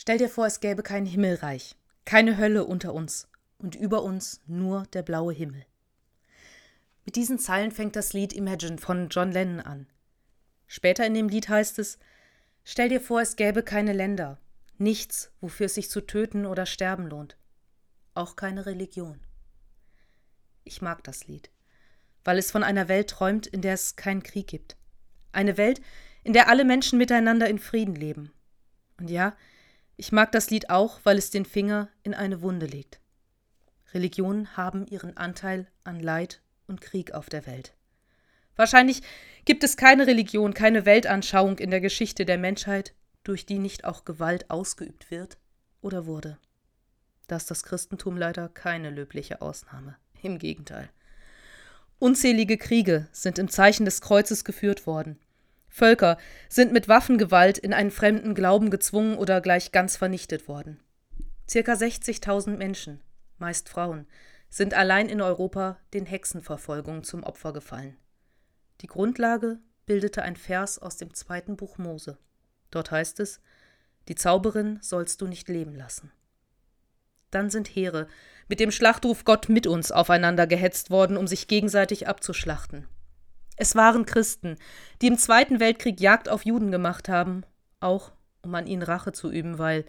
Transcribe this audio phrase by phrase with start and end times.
[0.00, 1.76] Stell dir vor, es gäbe kein Himmelreich,
[2.06, 5.66] keine Hölle unter uns und über uns nur der blaue Himmel.
[7.04, 9.86] Mit diesen Zeilen fängt das Lied Imagine von John Lennon an.
[10.66, 11.98] Später in dem Lied heißt es:
[12.64, 14.40] Stell dir vor, es gäbe keine Länder,
[14.78, 17.36] nichts, wofür es sich zu töten oder sterben lohnt.
[18.14, 19.20] Auch keine Religion.
[20.64, 21.50] Ich mag das Lied,
[22.24, 24.78] weil es von einer Welt träumt, in der es keinen Krieg gibt.
[25.32, 25.82] Eine Welt,
[26.24, 28.32] in der alle Menschen miteinander in Frieden leben.
[28.96, 29.36] Und ja,
[30.00, 33.00] ich mag das Lied auch, weil es den Finger in eine Wunde legt.
[33.92, 37.74] Religionen haben ihren Anteil an Leid und Krieg auf der Welt.
[38.56, 39.02] Wahrscheinlich
[39.44, 42.94] gibt es keine Religion, keine Weltanschauung in der Geschichte der Menschheit,
[43.24, 45.36] durch die nicht auch Gewalt ausgeübt wird
[45.82, 46.38] oder wurde.
[47.26, 49.98] Da ist das Christentum leider keine löbliche Ausnahme.
[50.22, 50.88] Im Gegenteil.
[51.98, 55.18] Unzählige Kriege sind im Zeichen des Kreuzes geführt worden.
[55.70, 60.80] Völker sind mit Waffengewalt in einen fremden Glauben gezwungen oder gleich ganz vernichtet worden.
[61.48, 63.00] Circa 60.000 Menschen,
[63.38, 64.06] meist Frauen,
[64.50, 67.96] sind allein in Europa den Hexenverfolgungen zum Opfer gefallen.
[68.80, 72.18] Die Grundlage bildete ein Vers aus dem zweiten Buch Mose.
[72.70, 73.40] Dort heißt es:
[74.08, 76.10] Die Zauberin sollst du nicht leben lassen.
[77.30, 78.08] Dann sind Heere
[78.48, 82.88] mit dem Schlachtruf Gott mit uns aufeinander gehetzt worden, um sich gegenseitig abzuschlachten.
[83.60, 84.56] Es waren Christen,
[85.02, 87.42] die im Zweiten Weltkrieg Jagd auf Juden gemacht haben,
[87.78, 89.84] auch um an ihnen Rache zu üben, weil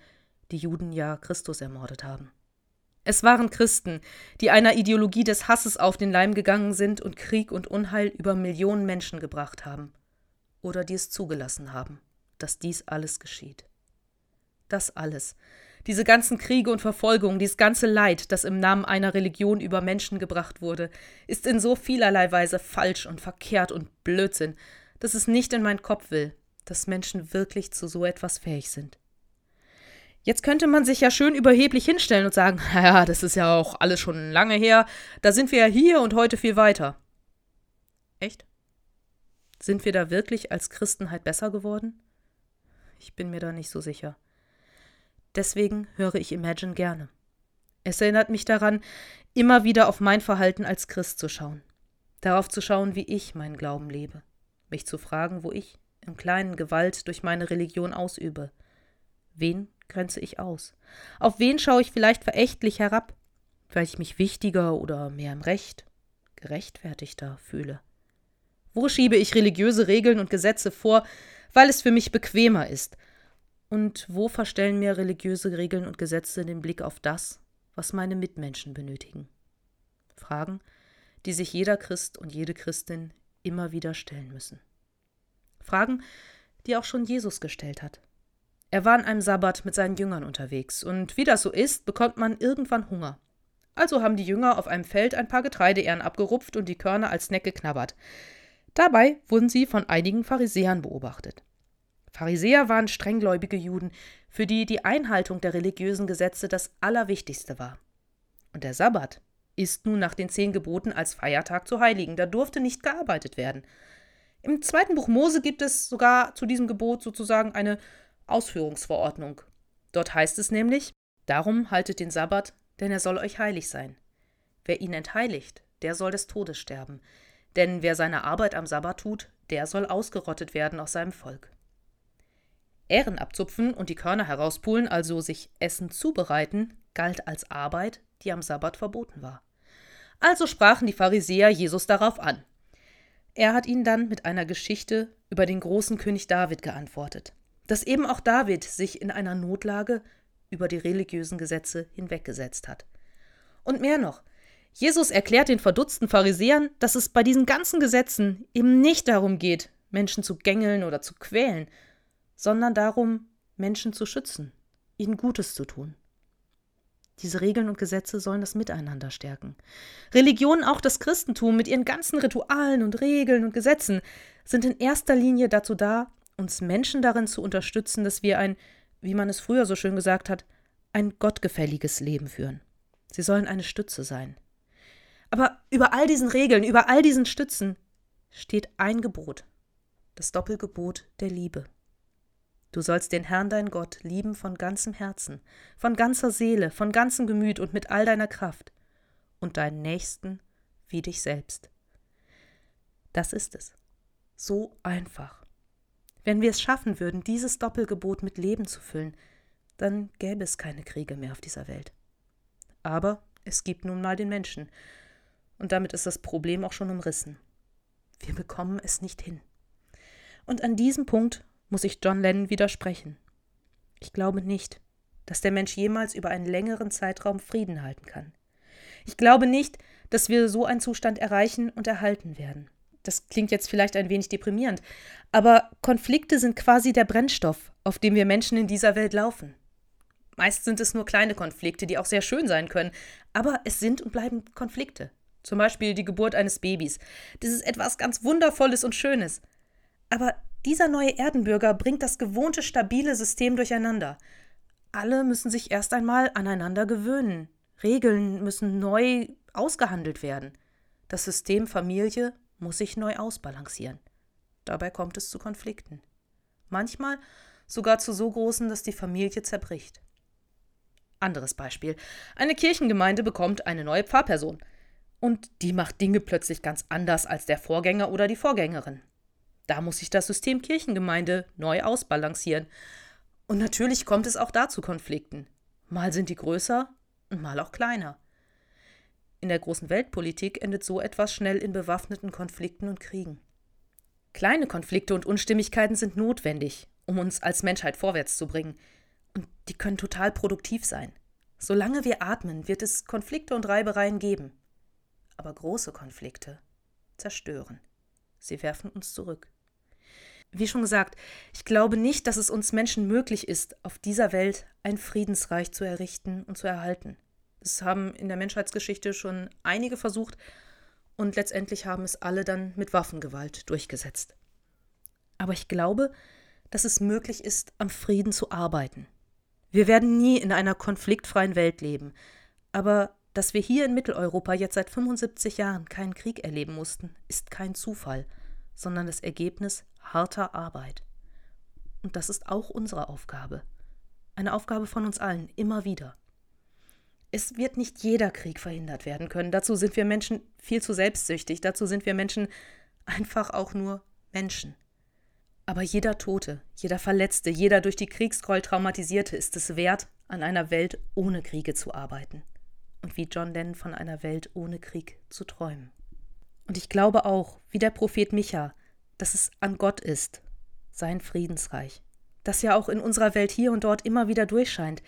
[0.52, 2.34] die Juden ja Christus ermordet haben.
[3.06, 4.02] Es waren Christen,
[4.42, 8.36] die einer Ideologie des Hasses auf den Leim gegangen sind und Krieg und Unheil über
[8.36, 9.94] Millionen Menschen gebracht haben,
[10.62, 12.02] oder die es zugelassen haben,
[12.40, 13.64] dass dies alles geschieht.
[14.68, 15.38] Das alles,
[15.88, 20.20] diese ganzen Kriege und Verfolgungen, dieses ganze Leid, das im Namen einer Religion über Menschen
[20.20, 20.90] gebracht wurde,
[21.28, 24.56] ist in so vielerlei Weise falsch und verkehrt und Blödsinn,
[25.00, 26.34] dass es nicht in meinen Kopf will,
[26.66, 28.98] dass Menschen wirklich zu so etwas fähig sind.
[30.24, 33.76] Jetzt könnte man sich ja schön überheblich hinstellen und sagen, naja, das ist ja auch
[33.80, 34.86] alles schon lange her,
[35.22, 36.98] da sind wir ja hier und heute viel weiter.
[38.20, 38.46] Echt?
[39.60, 42.02] Sind wir da wirklich als Christenheit besser geworden?
[43.00, 44.16] Ich bin mir da nicht so sicher.
[45.36, 47.10] Deswegen höre ich Imagine gerne.
[47.84, 48.82] Es erinnert mich daran,
[49.34, 51.64] immer wieder auf mein Verhalten als Christ zu schauen.
[52.20, 54.22] Darauf zu schauen, wie ich meinen Glauben lebe.
[54.70, 58.52] Mich zu fragen, wo ich im kleinen Gewalt durch meine Religion ausübe.
[59.34, 60.74] Wen grenze ich aus?
[61.20, 63.16] Auf wen schaue ich vielleicht verächtlich herab,
[63.70, 65.86] weil ich mich wichtiger oder mehr im Recht,
[66.36, 67.80] gerechtfertigter fühle?
[68.74, 71.06] Wo schiebe ich religiöse Regeln und Gesetze vor,
[71.54, 72.98] weil es für mich bequemer ist?
[73.72, 77.40] Und wo verstellen mir religiöse Regeln und Gesetze den Blick auf das,
[77.74, 79.30] was meine Mitmenschen benötigen?
[80.18, 80.60] Fragen,
[81.26, 84.60] die sich jeder Christ und jede Christin immer wieder stellen müssen.
[85.62, 86.04] Fragen,
[86.66, 88.02] die auch schon Jesus gestellt hat.
[88.72, 92.18] Er war an einem Sabbat mit seinen Jüngern unterwegs, und wie das so ist, bekommt
[92.18, 93.20] man irgendwann Hunger.
[93.74, 97.28] Also haben die Jünger auf einem Feld ein paar Getreideähren abgerupft und die Körner als
[97.28, 97.96] Snack geknabbert.
[98.74, 101.42] Dabei wurden sie von einigen Pharisäern beobachtet.
[102.12, 103.92] Pharisäer waren strenggläubige Juden,
[104.30, 107.78] für die die Einhaltung der religiösen Gesetze das Allerwichtigste war.
[108.54, 109.22] Und der Sabbat
[109.56, 113.64] ist nun nach den zehn Geboten als Feiertag zu heiligen, da durfte nicht gearbeitet werden.
[114.42, 117.78] Im zweiten Buch Mose gibt es sogar zu diesem Gebot sozusagen eine
[118.28, 119.42] Ausführungsverordnung.
[119.92, 120.94] Dort heißt es nämlich:
[121.26, 123.96] Darum haltet den Sabbat, denn er soll euch heilig sein.
[124.66, 127.02] Wer ihn entheiligt, der soll des Todes sterben.
[127.56, 131.52] Denn wer seine Arbeit am Sabbat tut, der soll ausgerottet werden aus seinem Volk.
[132.92, 138.42] Ähren abzupfen und die Körner herauspulen, also sich Essen zubereiten, galt als Arbeit, die am
[138.42, 139.42] Sabbat verboten war.
[140.20, 142.44] Also sprachen die Pharisäer Jesus darauf an.
[143.34, 147.34] Er hat ihnen dann mit einer Geschichte über den großen König David geantwortet
[147.72, 150.02] dass eben auch David sich in einer Notlage
[150.50, 152.86] über die religiösen Gesetze hinweggesetzt hat.
[153.64, 154.24] Und mehr noch,
[154.74, 159.70] Jesus erklärt den verdutzten Pharisäern, dass es bei diesen ganzen Gesetzen eben nicht darum geht,
[159.90, 161.70] Menschen zu gängeln oder zu quälen,
[162.42, 164.52] sondern darum, Menschen zu schützen,
[164.98, 165.94] ihnen Gutes zu tun.
[167.20, 169.56] Diese Regeln und Gesetze sollen das Miteinander stärken.
[170.12, 174.02] Religion, auch das Christentum mit ihren ganzen Ritualen und Regeln und Gesetzen,
[174.44, 178.58] sind in erster Linie dazu da, uns Menschen darin zu unterstützen, dass wir ein,
[179.02, 180.44] wie man es früher so schön gesagt hat,
[180.94, 182.60] ein gottgefälliges Leben führen.
[183.12, 184.36] Sie sollen eine Stütze sein.
[185.30, 187.78] Aber über all diesen Regeln, über all diesen Stützen
[188.32, 189.46] steht ein Gebot,
[190.16, 191.66] das Doppelgebot der Liebe.
[192.72, 195.42] Du sollst den Herrn dein Gott lieben von ganzem Herzen,
[195.78, 198.72] von ganzer Seele, von ganzem Gemüt und mit all deiner Kraft
[199.40, 200.40] und deinen Nächsten
[200.88, 201.70] wie dich selbst.
[203.12, 203.74] Das ist es.
[204.36, 205.46] So einfach.
[206.24, 209.18] Wenn wir es schaffen würden, dieses Doppelgebot mit Leben zu füllen,
[209.78, 211.92] dann gäbe es keine Kriege mehr auf dieser Welt.
[212.84, 214.70] Aber es gibt nun mal den Menschen.
[215.58, 217.38] Und damit ist das Problem auch schon umrissen.
[218.20, 219.42] Wir bekommen es nicht hin.
[220.46, 223.18] Und an diesem Punkt muss ich John Lennon widersprechen.
[224.00, 224.80] Ich glaube nicht,
[225.26, 228.34] dass der Mensch jemals über einen längeren Zeitraum Frieden halten kann.
[229.06, 229.78] Ich glaube nicht,
[230.10, 232.70] dass wir so einen Zustand erreichen und erhalten werden.
[233.04, 234.82] Das klingt jetzt vielleicht ein wenig deprimierend,
[235.32, 239.56] aber Konflikte sind quasi der Brennstoff, auf dem wir Menschen in dieser Welt laufen.
[240.38, 242.92] Meist sind es nur kleine Konflikte, die auch sehr schön sein können,
[243.34, 245.12] aber es sind und bleiben Konflikte.
[245.44, 247.00] Zum Beispiel die Geburt eines Babys.
[247.40, 249.42] Das ist etwas ganz Wundervolles und Schönes.
[250.10, 250.36] Aber
[250.66, 254.18] dieser neue Erdenbürger bringt das gewohnte stabile System durcheinander.
[254.92, 257.50] Alle müssen sich erst einmal aneinander gewöhnen.
[257.82, 260.58] Regeln müssen neu ausgehandelt werden.
[261.08, 264.00] Das System Familie muss sich neu ausbalancieren.
[264.66, 266.02] Dabei kommt es zu Konflikten.
[266.70, 267.18] Manchmal
[267.68, 270.02] sogar zu so großen, dass die Familie zerbricht.
[271.20, 271.96] Anderes Beispiel.
[272.36, 274.60] Eine Kirchengemeinde bekommt eine neue Pfarrperson.
[275.20, 279.02] Und die macht Dinge plötzlich ganz anders als der Vorgänger oder die Vorgängerin.
[279.72, 282.68] Da muss sich das System Kirchengemeinde neu ausbalancieren.
[283.48, 285.48] Und natürlich kommt es auch da zu Konflikten.
[285.88, 286.90] Mal sind die größer
[287.30, 288.20] und mal auch kleiner.
[289.40, 293.40] In der großen Weltpolitik endet so etwas schnell in bewaffneten Konflikten und Kriegen.
[294.34, 298.78] Kleine Konflikte und Unstimmigkeiten sind notwendig, um uns als Menschheit vorwärts zu bringen.
[299.38, 301.14] Und die können total produktiv sein.
[301.60, 304.52] Solange wir atmen, wird es Konflikte und Reibereien geben.
[305.38, 306.60] Aber große Konflikte
[307.16, 307.80] zerstören.
[308.38, 309.51] Sie werfen uns zurück.
[310.52, 311.16] Wie schon gesagt,
[311.54, 315.86] ich glaube nicht, dass es uns Menschen möglich ist, auf dieser Welt ein Friedensreich zu
[315.86, 317.18] errichten und zu erhalten.
[317.62, 320.38] Es haben in der Menschheitsgeschichte schon einige versucht
[321.16, 324.36] und letztendlich haben es alle dann mit Waffengewalt durchgesetzt.
[325.38, 326.12] Aber ich glaube,
[326.70, 329.08] dass es möglich ist, am Frieden zu arbeiten.
[329.70, 332.14] Wir werden nie in einer konfliktfreien Welt leben,
[332.74, 337.52] aber dass wir hier in Mitteleuropa jetzt seit 75 Jahren keinen Krieg erleben mussten, ist
[337.52, 338.26] kein Zufall,
[338.82, 341.04] sondern das Ergebnis harter Arbeit.
[342.04, 343.62] Und das ist auch unsere Aufgabe.
[344.36, 346.16] Eine Aufgabe von uns allen, immer wieder.
[347.32, 349.52] Es wird nicht jeder Krieg verhindert werden können.
[349.52, 351.62] Dazu sind wir Menschen viel zu selbstsüchtig.
[351.62, 352.48] Dazu sind wir Menschen
[353.06, 354.76] einfach auch nur Menschen.
[355.66, 360.72] Aber jeder Tote, jeder Verletzte, jeder durch die Kriegsgräuel traumatisierte ist es wert, an einer
[360.72, 362.44] Welt ohne Kriege zu arbeiten.
[363.02, 365.92] Und wie John Lennon von einer Welt ohne Krieg zu träumen.
[366.68, 368.74] Und ich glaube auch, wie der Prophet Micha,
[369.18, 370.42] dass es an Gott ist,
[370.92, 372.02] sein Friedensreich,
[372.44, 375.02] das ja auch in unserer Welt hier und dort immer wieder durchscheint,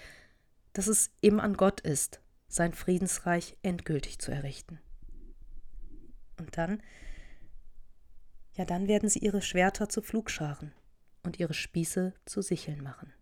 [0.73, 4.79] dass es eben an Gott ist, sein Friedensreich endgültig zu errichten.
[6.39, 6.81] Und dann,
[8.53, 10.73] ja dann werden sie ihre Schwerter zu Pflugscharen
[11.23, 13.13] und ihre Spieße zu Sicheln machen.